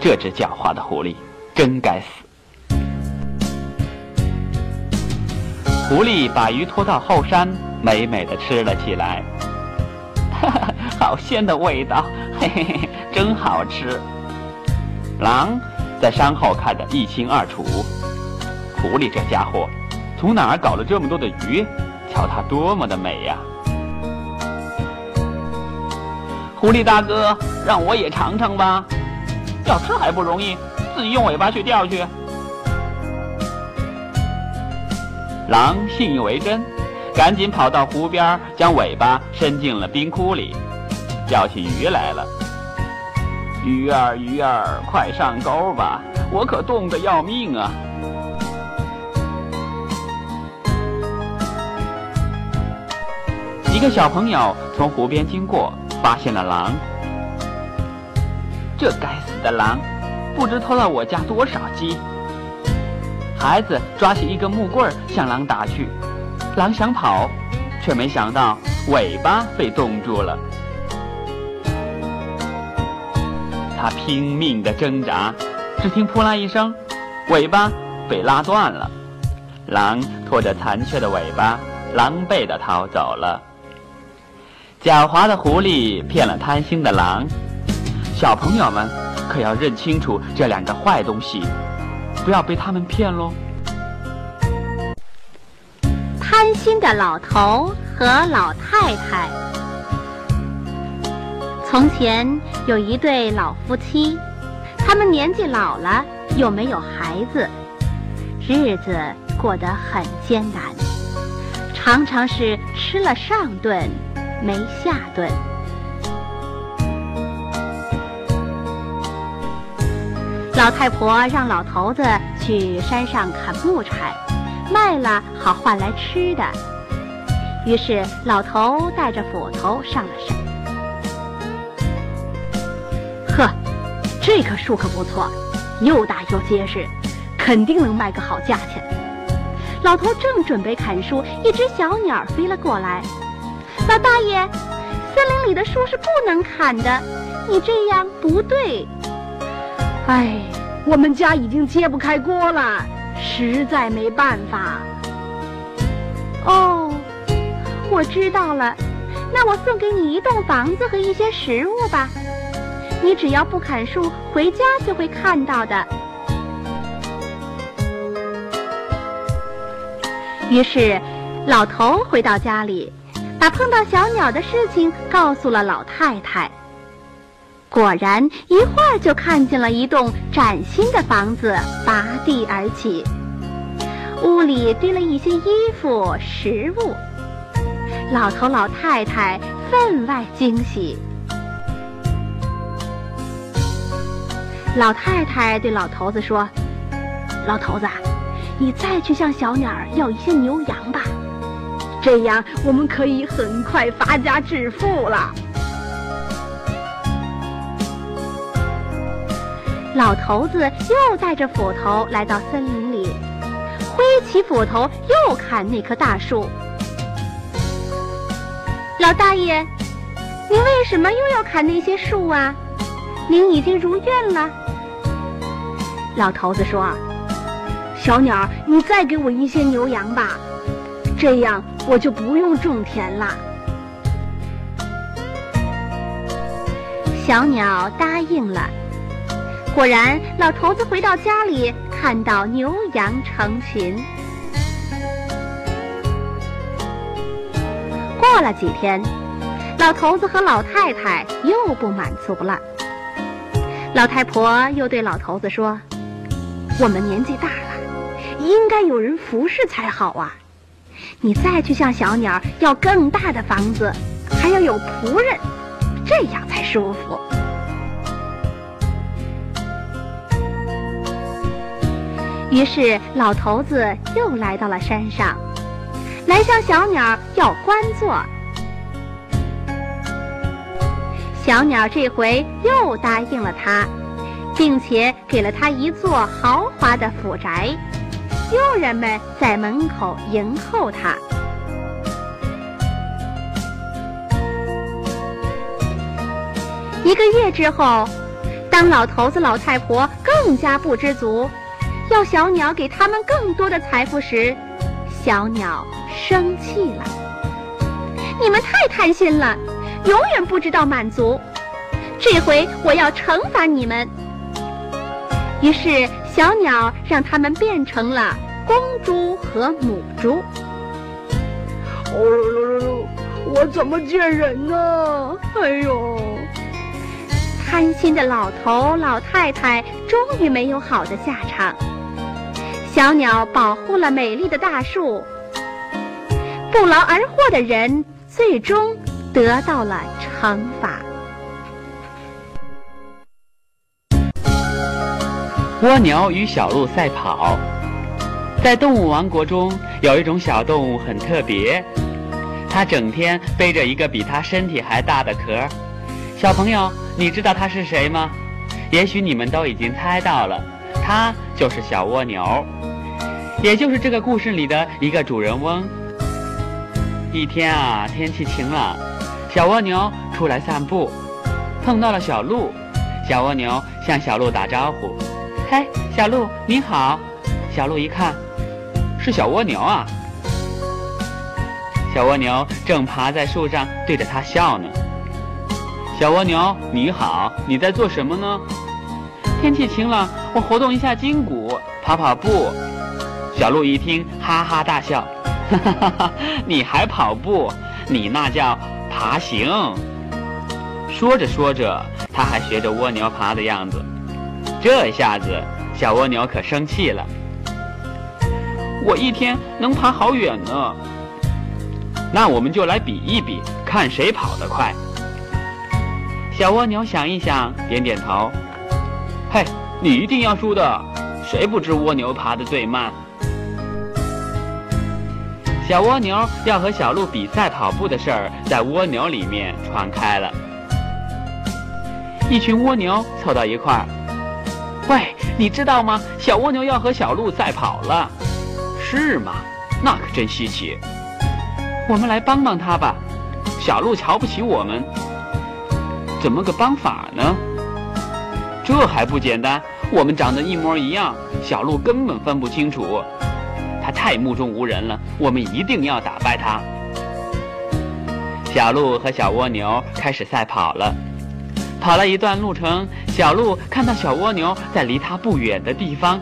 [0.00, 1.14] 这只狡猾的狐狸！
[1.54, 2.74] 真该死！
[5.88, 7.48] 狐狸把鱼拖到后山，
[7.82, 9.22] 美美的吃了起来。
[10.40, 12.04] 哈哈，好鲜的味道，
[12.38, 14.00] 嘿嘿嘿，真好吃。
[15.20, 15.58] 狼
[16.00, 17.64] 在山后看得一清二楚。
[18.76, 19.68] 狐狸这家伙，
[20.18, 21.66] 从哪儿搞了这么多的鱼？
[22.14, 23.36] 瞧它多么的美呀！
[26.56, 27.36] 狐狸大哥，
[27.66, 28.84] 让我也尝尝吧。
[29.66, 30.56] 要吃还不容易。
[30.96, 32.04] 自己用尾巴去钓去。
[35.48, 36.60] 狼信以为真，
[37.18, 40.54] 赶紧跑到湖边，将尾巴伸进了冰窟里，
[41.26, 42.24] 钓起鱼来了。
[43.66, 46.00] 鱼儿鱼儿，快上钩吧！
[46.30, 47.72] 我可冻得要命啊！
[53.74, 56.72] 一个小朋友从湖边经过，发现了狼。
[58.78, 59.80] 这该死的狼！
[60.36, 61.98] 不知偷了我家多少鸡。
[63.36, 65.88] 孩子抓起一根木棍向狼打去，
[66.58, 67.30] 狼想跑，
[67.80, 70.36] 却没想到尾巴被冻住了。
[73.80, 75.32] 它拼命地挣扎，
[75.80, 76.74] 只听“扑啦”一声，
[77.30, 77.70] 尾巴
[78.08, 78.90] 被拉断了。
[79.66, 81.60] 狼拖着残缺的尾巴，
[81.94, 83.40] 狼狈地逃走了。
[84.82, 87.24] 狡猾的狐狸骗了贪心的狼，
[88.16, 88.88] 小朋友们。
[89.28, 91.42] 可要认清楚这两个坏东西，
[92.24, 93.30] 不要被他们骗喽。
[96.40, 99.28] 贪心的老头和老太太。
[101.68, 104.16] 从前有一对老夫妻，
[104.78, 106.04] 他们年纪老了，
[106.36, 107.44] 又没有孩子，
[108.48, 108.96] 日子
[109.36, 110.62] 过得很艰难，
[111.74, 113.90] 常常是吃了上顿
[114.40, 115.28] 没下顿。
[120.54, 122.04] 老太婆让老头子
[122.40, 124.14] 去山上砍木柴，
[124.72, 126.44] 卖了好换来吃的。
[127.66, 130.36] 于是老头带着斧头上了山。
[133.36, 133.50] 呵，
[134.22, 135.30] 这棵树可不错，
[135.80, 136.86] 又大又结实，
[137.36, 138.82] 肯定能卖个好价钱。
[139.82, 143.02] 老头正准备砍树，一只小鸟飞了过来。
[143.88, 144.36] 老大爷，
[145.14, 147.00] 森林里的树是不能砍的，
[147.48, 148.86] 你这样不对。
[150.06, 150.40] 哎，
[150.84, 152.84] 我们家已经揭不开锅了，
[153.20, 154.78] 实在没办法。
[156.44, 156.94] 哦，
[157.90, 158.74] 我知道了，
[159.32, 162.08] 那我送给你一栋房子和一些食物吧。
[163.02, 165.86] 你只要不砍树，回家就会看到的。
[170.50, 171.00] 于是，
[171.46, 172.92] 老头回到家里，
[173.38, 176.50] 把碰到小鸟的事情告诉了老太太。
[177.70, 181.54] 果然，一会儿就看见了一栋崭新的房子
[181.84, 183.04] 拔地而起，
[184.24, 185.42] 屋里堆了一些衣
[185.80, 186.94] 服、食物。
[188.12, 189.38] 老头老太太
[189.70, 190.98] 分外惊喜。
[194.76, 196.48] 老太太对老头子说
[197.46, 197.86] ：“老头子，
[198.58, 201.02] 你再去向小鸟要一些牛羊吧，
[202.02, 205.30] 这样我们可以很快发家致富了。”
[209.98, 210.60] 老头子
[211.10, 213.12] 又带着斧头来到森林里，
[213.96, 216.48] 挥起斧头又砍那棵大树。
[219.00, 219.60] 老大爷，
[220.48, 222.54] 您为什么又要砍那些树啊？
[223.28, 224.48] 您已经如愿了。
[226.14, 226.88] 老头子说
[227.98, 230.38] ：“小鸟，你再给我一些牛羊吧，
[231.18, 233.34] 这样我就不用种田了。”
[237.26, 238.60] 小鸟答应了。
[239.78, 243.96] 果然，老头子回到家里，看到牛羊成群。
[248.18, 249.00] 过了几天，
[249.78, 252.58] 老头子和老太太又不满足了。
[253.94, 255.80] 老太婆又对老头子说。
[256.80, 260.34] 我们年纪大了，应该有人服侍才好啊！
[261.20, 263.92] 你再去向小鸟要更大的房子，
[264.42, 265.38] 还要有仆人，
[266.04, 267.16] 这样才舒服。
[272.50, 275.36] 于是老头子又来到了山上，
[276.26, 278.22] 来向小鸟要官做。
[281.44, 283.86] 小鸟这回又答应了他。
[284.56, 287.68] 并且给了他一座豪华的府宅，
[288.52, 291.14] 佣人们在门口迎候他。
[297.04, 298.04] 一个月之后，
[298.68, 301.48] 当老头子、老太婆更加不知足，
[302.10, 304.56] 要小鸟给他们更多的财富时，
[305.22, 307.04] 小鸟生气了
[308.40, 309.56] ：“你们太贪心了，
[310.04, 311.38] 永远不知道满足。
[312.18, 314.08] 这回我要惩罚你们。”
[315.60, 318.34] 于是，小鸟让它们变成了
[318.66, 320.42] 公猪和母猪。
[322.14, 323.06] 哦，
[323.44, 325.36] 我怎么见人呢？
[325.60, 326.18] 哎呦！
[327.68, 331.74] 贪心的老头老太太终于没有好的下场。
[332.94, 335.22] 小鸟保护了美丽的大树，
[336.72, 338.96] 不劳而获的人最终
[339.32, 340.98] 得到了惩罚。
[345.82, 347.56] 蜗牛与小鹿赛跑，
[348.64, 351.84] 在动物王国中，有一种小动物很特别，
[352.68, 355.68] 它整天背着一个比它身体还大的壳。
[356.36, 358.30] 小朋友，你知道它是谁吗？
[358.90, 360.64] 也许你们都已经猜到了，
[361.04, 362.64] 它就是小蜗牛，
[363.62, 365.82] 也就是这个故事里的一个主人翁。
[367.32, 368.96] 一天啊，天气晴朗，
[369.54, 371.10] 小蜗牛出来散步，
[371.84, 372.72] 碰到了小鹿，
[373.28, 375.16] 小蜗牛向小鹿打招呼。
[375.70, 377.18] 嘿，小鹿你好！
[377.74, 378.34] 小鹿一看，
[379.20, 380.06] 是小蜗牛啊。
[382.14, 384.88] 小蜗牛正爬在树上对着它笑呢。
[386.18, 388.58] 小蜗牛你好，你在做什么呢？
[389.60, 392.70] 天气晴朗，我活动一下筋骨，跑跑步。
[393.56, 395.26] 小鹿一听，哈哈大笑，
[395.68, 396.32] 哈哈哈哈！
[396.64, 397.72] 你还跑步？
[398.06, 398.78] 你那叫
[399.10, 399.68] 爬行。
[401.10, 402.00] 说着说着，
[402.32, 404.00] 他还学着蜗牛爬的样子。
[404.80, 405.60] 这下子，
[405.92, 407.26] 小蜗牛可生气了。
[409.04, 410.94] 我一天能爬好远呢。
[412.32, 414.94] 那我们就来比一比，看谁跑得快。
[416.56, 418.52] 小蜗牛想一想，点点头。
[419.50, 419.64] 嘿，
[420.02, 421.00] 你一定要输的。
[421.42, 423.10] 谁不知蜗牛爬得最慢？
[425.88, 430.52] 小蜗牛要和小鹿比赛跑步的事儿，在蜗牛里面传开了。
[432.50, 434.04] 一群蜗牛凑到一块儿。
[435.08, 436.20] 喂，你知道吗？
[436.38, 438.30] 小蜗牛要和小鹿赛跑了，
[439.00, 439.52] 是吗？
[440.02, 440.98] 那可真稀奇。
[442.06, 443.14] 我们来帮帮他吧。
[443.80, 445.02] 小鹿瞧不起我们，
[446.42, 447.56] 怎么个帮法呢？
[448.88, 449.82] 这还不简单？
[450.10, 453.22] 我们长得一模一样，小鹿根本分不清楚。
[454.02, 456.80] 他太目中无人了，我们一定要打败他。
[458.72, 461.14] 小鹿和小蜗牛开始赛跑了。
[462.00, 466.40] 跑了一段路程，小鹿看到小蜗牛在离它不远的地方，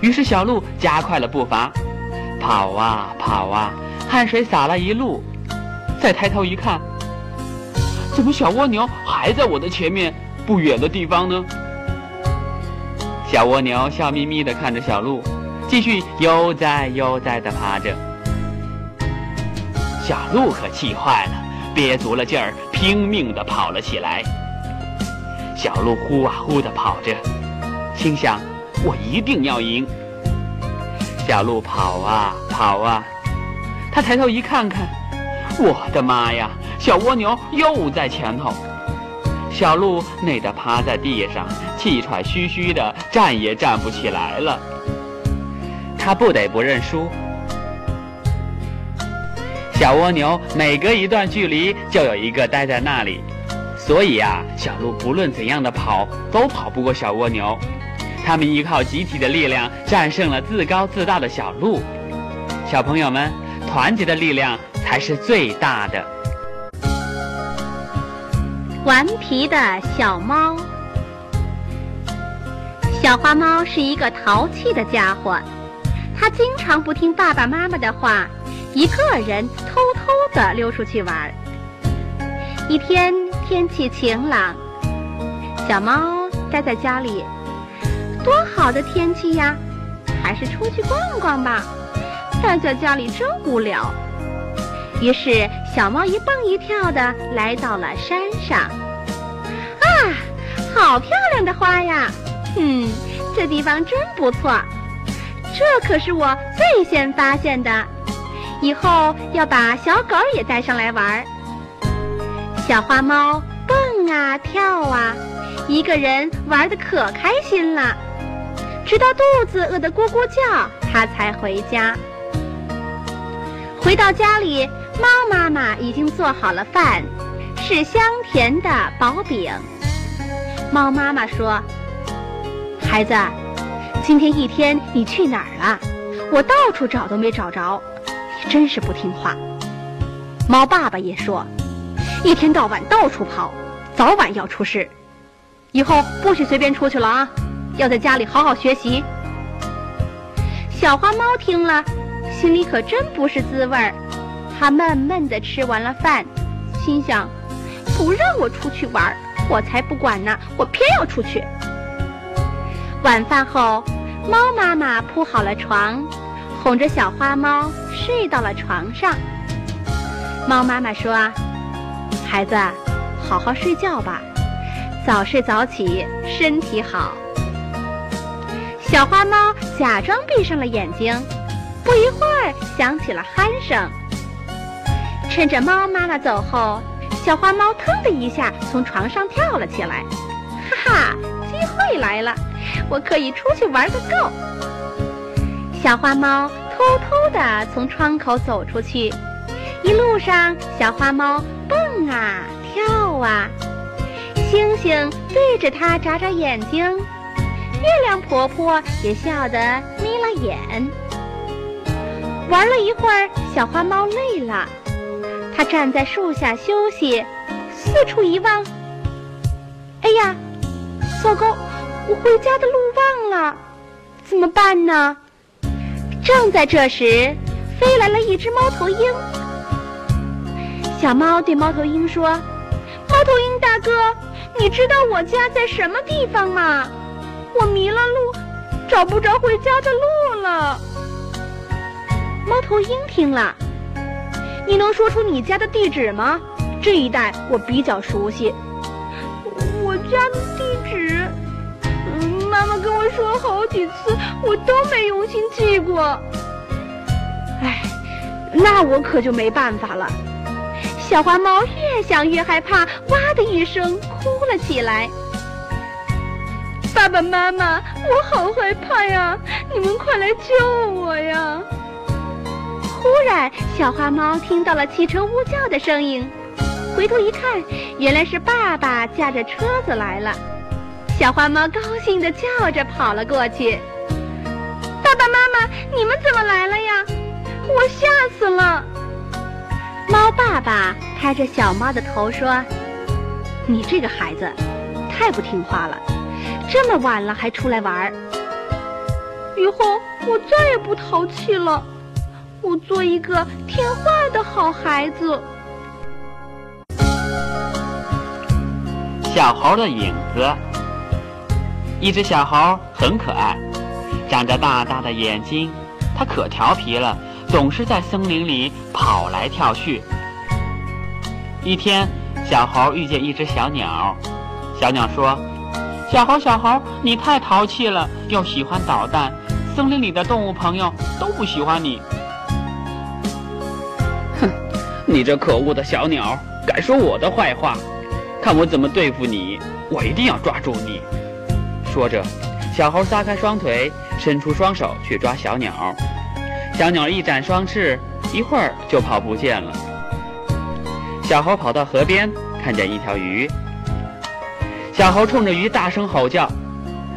[0.00, 1.72] 于是小鹿加快了步伐，
[2.40, 3.72] 跑啊跑啊，
[4.08, 5.24] 汗水洒了一路。
[6.00, 6.80] 再抬头一看，
[8.14, 10.14] 怎么小蜗牛还在我的前面
[10.46, 11.44] 不远的地方呢？
[13.30, 15.22] 小蜗牛笑眯眯地看着小鹿，
[15.68, 17.94] 继续悠哉悠哉地爬着。
[20.02, 21.32] 小鹿可气坏了，
[21.74, 22.52] 憋足了劲儿。
[22.72, 24.22] 拼命地跑了起来，
[25.56, 27.14] 小鹿呼啊呼地跑着，
[27.94, 28.40] 心想：
[28.84, 29.86] 我一定要赢。
[31.26, 33.04] 小鹿跑啊跑啊，
[33.92, 34.88] 他抬头一看看，
[35.60, 36.50] 我的妈呀！
[36.80, 38.52] 小蜗牛又在前头。
[39.52, 41.46] 小鹿累得趴在地上，
[41.78, 44.58] 气喘吁吁的，站也站不起来了。
[45.98, 47.08] 他不得不认输。
[49.74, 53.20] 小蜗牛每隔一段距离就有一个待在那里，
[53.76, 57.56] 所以啊，小鹿不论怎样的跑，都跑不过小蜗牛。
[58.24, 61.80] 它们依靠集体的力量战胜了自高自大的小鹿。
[62.70, 63.30] 小朋友们，
[63.68, 66.04] 团结的力量才是最大的。
[68.84, 69.56] 顽皮的
[69.96, 70.56] 小猫，
[73.00, 75.38] 小花猫是一个淘气的家伙，
[76.18, 78.26] 它经常不听爸爸妈妈的话，
[78.74, 81.32] 一个人偷偷地溜出去玩。
[82.68, 83.14] 一天
[83.46, 84.56] 天气晴朗，
[85.68, 87.24] 小猫待在家里。
[88.24, 89.54] 多好的天气呀！
[90.24, 91.62] 还是出去逛逛吧，
[92.42, 93.94] 待在家里真无聊。
[95.02, 98.60] 于是，小猫一蹦一跳地来到了山上。
[98.60, 100.14] 啊，
[100.72, 102.08] 好漂亮的花呀！
[102.56, 102.88] 嗯，
[103.34, 104.56] 这地方真不错。
[105.52, 107.84] 这可是我最先发现的。
[108.60, 111.24] 以后要把小狗也带上来玩。
[112.68, 115.16] 小花猫蹦啊跳啊，
[115.66, 117.96] 一个人玩的可开心了。
[118.86, 121.96] 直到肚子饿得咕咕叫，它才回家。
[123.80, 124.70] 回到家里，
[125.00, 127.02] 猫妈妈已经做好了饭，
[127.56, 129.52] 是香甜的薄饼。
[130.70, 131.60] 猫妈妈说
[132.80, 133.14] ：“孩子，
[134.02, 135.78] 今天一天你去哪儿了？
[136.30, 137.80] 我到处找都没找着，
[138.44, 139.34] 你真是不听话。”
[140.48, 141.46] 猫爸爸也说
[142.24, 143.52] ：“一天到晚到处跑，
[143.94, 144.88] 早晚要出事，
[145.72, 147.28] 以后不许随便出去了啊！”
[147.78, 149.02] 要在家里好好学习。
[150.70, 151.82] 小花猫听了，
[152.30, 153.94] 心里可真不是滋味儿。
[154.62, 156.24] 它闷闷地吃完了饭，
[156.84, 157.28] 心想：
[157.98, 159.12] 不让我出去玩，
[159.50, 160.38] 我才不管呢！
[160.56, 161.42] 我偏要出去。
[163.02, 163.82] 晚饭后，
[164.30, 166.00] 猫妈妈铺好了床，
[166.62, 169.16] 哄着小花猫睡到了床上。
[170.46, 171.12] 猫妈妈说
[172.24, 172.56] ：“孩子，
[173.28, 174.22] 好好睡觉吧，
[175.04, 176.06] 早睡早起，
[176.38, 177.10] 身体好。”
[178.80, 181.12] 小花猫假装闭上了眼睛，
[181.82, 183.90] 不一会儿响起了鼾声。
[185.34, 186.82] 趁着猫妈妈走后，
[187.24, 190.04] 小花猫腾的一下从床上跳了起来。
[190.84, 191.16] 哈哈，
[191.50, 192.34] 机会来了，
[192.90, 194.30] 我可以出去玩个够。
[195.82, 199.10] 小花猫偷偷地从窗口走出去，
[199.82, 202.42] 一路上，小花猫蹦啊
[202.74, 203.48] 跳啊，
[204.50, 206.84] 星星对着它眨眨眼睛。
[206.84, 210.58] 月亮婆婆也笑得眯了眼。
[212.50, 214.68] 玩了一会儿，小花猫累了，
[215.62, 217.24] 它站在树下休息，
[217.72, 218.66] 四处一望。
[220.00, 220.34] 哎呀，
[221.22, 221.56] 糟糕！
[222.08, 223.56] 我回家的路忘了，
[224.24, 225.16] 怎么办呢？
[226.24, 227.32] 正在这时，
[227.78, 229.14] 飞来了一只猫头鹰。
[231.00, 232.28] 小猫对猫头鹰说
[233.08, 234.12] ：“猫头鹰大哥，
[234.58, 236.88] 你知道我家在什么地方吗？”
[237.54, 238.34] 我迷了路，
[238.88, 240.80] 找不着回家的路了。
[242.48, 243.54] 猫头鹰听了，
[244.66, 246.40] 你能说出你家的地址吗？
[246.82, 248.52] 这一带我比较熟悉。
[249.82, 251.28] 我家的地址，
[252.50, 256.18] 妈妈跟我说好几次，我都没用心记过。
[257.62, 257.82] 哎，
[258.52, 260.10] 那我可就没办法了。
[260.98, 265.08] 小花猫越想越害怕，哇的一声哭了起来。
[266.94, 269.38] 爸爸妈妈，我好害怕呀！
[269.72, 271.60] 你们快来救我呀！
[273.02, 276.24] 忽然，小花猫听到了汽车呜叫的声音，
[276.96, 277.60] 回头一看，
[277.98, 280.32] 原来是爸爸驾着车子来了。
[281.18, 283.76] 小花猫高兴地叫着跑了过去
[285.02, 287.04] ：“爸爸妈妈，你们怎么来了呀？
[287.66, 288.06] 我吓
[288.38, 288.84] 死了！”
[290.08, 292.64] 猫爸爸拍着小猫的头说
[293.66, 294.48] ：“你这个孩子，
[295.10, 295.98] 太不听话了。”
[296.70, 298.12] 这么晚了还出来玩儿，
[299.56, 301.84] 以后我再也不淘气了，
[302.62, 305.42] 我做一个听话的好孩子。
[309.34, 310.48] 小猴的影子，
[312.00, 313.58] 一只小猴很可爱，
[314.28, 315.72] 长着大大的眼睛，
[316.16, 320.00] 它可调皮了，总是在森林里跑来跳去。
[321.64, 322.08] 一天，
[322.48, 324.16] 小猴遇见一只小鸟，
[324.80, 325.36] 小鸟说。
[326.12, 329.32] 小猴，小猴，你太淘气了，又喜欢捣蛋，
[329.74, 332.00] 森林里的动物朋友都不喜欢你。
[335.12, 337.76] 你这可恶的小鸟，敢说我的坏话？
[338.42, 339.58] 看我怎么对付你！
[339.90, 341.02] 我一定要抓住你！
[341.92, 342.24] 说着，
[342.74, 345.94] 小猴撒开双腿，伸出双手去抓小鸟。
[346.74, 347.98] 小鸟一展双翅，
[348.32, 349.70] 一会儿就跑不见了。
[351.22, 352.30] 小猴跑到河边，
[352.64, 353.46] 看见一条鱼。
[354.94, 356.50] 小猴冲着鱼大声吼叫：“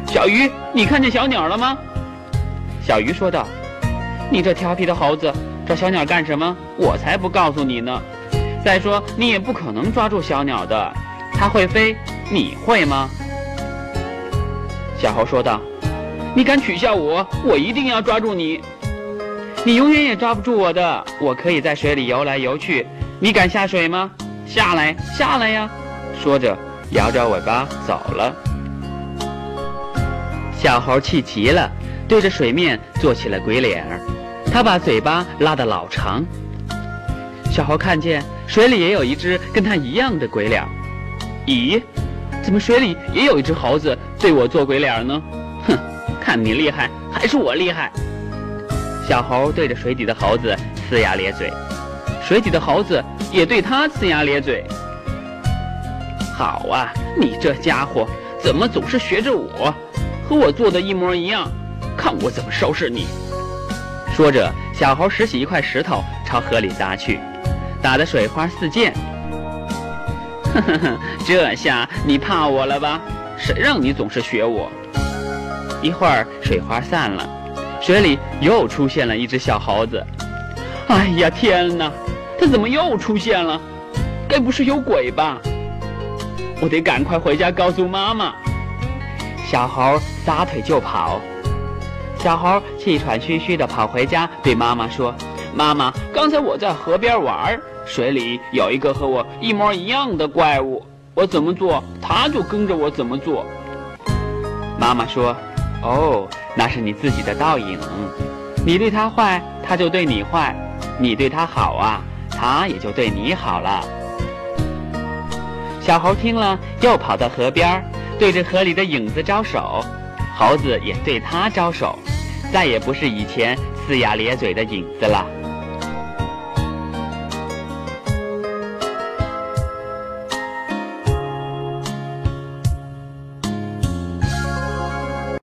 [0.06, 1.78] 小鱼，你看见小鸟了吗？”
[2.86, 3.48] 小鱼说道
[4.30, 5.32] ：“你这调皮的猴子，
[5.66, 6.56] 抓小鸟干什么？
[6.76, 8.00] 我才不告诉你呢！
[8.64, 10.92] 再说，你也不可能抓住小鸟的，
[11.32, 11.96] 它会飞，
[12.30, 13.08] 你会吗？”
[14.98, 15.60] 小猴说道
[16.34, 18.60] ：“你敢取笑我，我一定要抓住你。
[19.64, 22.86] 你永远也抓不住我的，我可以在水里游来游去。
[23.18, 24.10] 你敢下水吗？
[24.46, 25.68] 下来，下来呀！”
[26.22, 26.56] 说着。
[26.90, 28.32] 摇着尾巴走了，
[30.56, 31.68] 小猴气急了，
[32.06, 34.00] 对着水面做起了鬼脸儿。
[34.56, 36.24] 他把嘴巴拉得老长。
[37.52, 40.64] 小猴看见水里也有一只跟他一样的鬼脸。
[41.44, 41.82] 咦，
[42.42, 45.22] 怎么水里也有一只猴子对我做鬼脸呢？
[45.68, 45.76] 哼，
[46.18, 47.92] 看你厉害还是我厉害？
[49.06, 50.56] 小猴对着水底的猴子
[50.90, 51.52] 呲牙咧嘴，
[52.26, 54.64] 水底的猴子也对他呲牙咧嘴。
[56.34, 58.08] 好啊，你这家伙
[58.42, 59.74] 怎么总是学着我，
[60.26, 61.46] 和我做的一模一样？
[61.94, 63.06] 看我怎么收拾你！
[64.16, 67.20] 说着，小猴拾起一块石头朝河里砸去，
[67.82, 68.90] 打得水花四溅。
[70.54, 72.98] 呵呵呵，这下你怕我了吧？
[73.36, 74.72] 谁让你总是学我？
[75.82, 77.28] 一会儿水花散了，
[77.78, 80.02] 水里又出现了一只小猴子。
[80.88, 81.92] 哎呀，天哪！
[82.40, 83.60] 它怎么又出现了？
[84.26, 85.36] 该不是有鬼吧？
[86.62, 88.32] 我得赶快回家告诉妈妈。
[89.46, 91.20] 小猴撒腿就跑。
[92.18, 95.14] 小猴气喘吁吁地跑回家，对妈妈说
[95.54, 103.44] ：“妈妈，刚才我在河边玩，水里有一个和我一模一样的怪物，我怎么做，它就跟着我怎么做。”
[104.80, 105.36] 妈妈说
[105.82, 107.78] ：“哦，那是你自己的倒影。
[108.64, 110.52] 你对它坏，它就对你坏；
[110.98, 112.00] 你对它好啊，
[112.30, 113.84] 它也就对你好了。”
[115.80, 117.84] 小猴听了，又跑到河边，
[118.18, 119.84] 对着河里的影子招手。
[120.38, 121.98] 猴子也对他招手，
[122.52, 123.56] 再也不是以前
[123.88, 125.26] 呲牙咧嘴的影子了。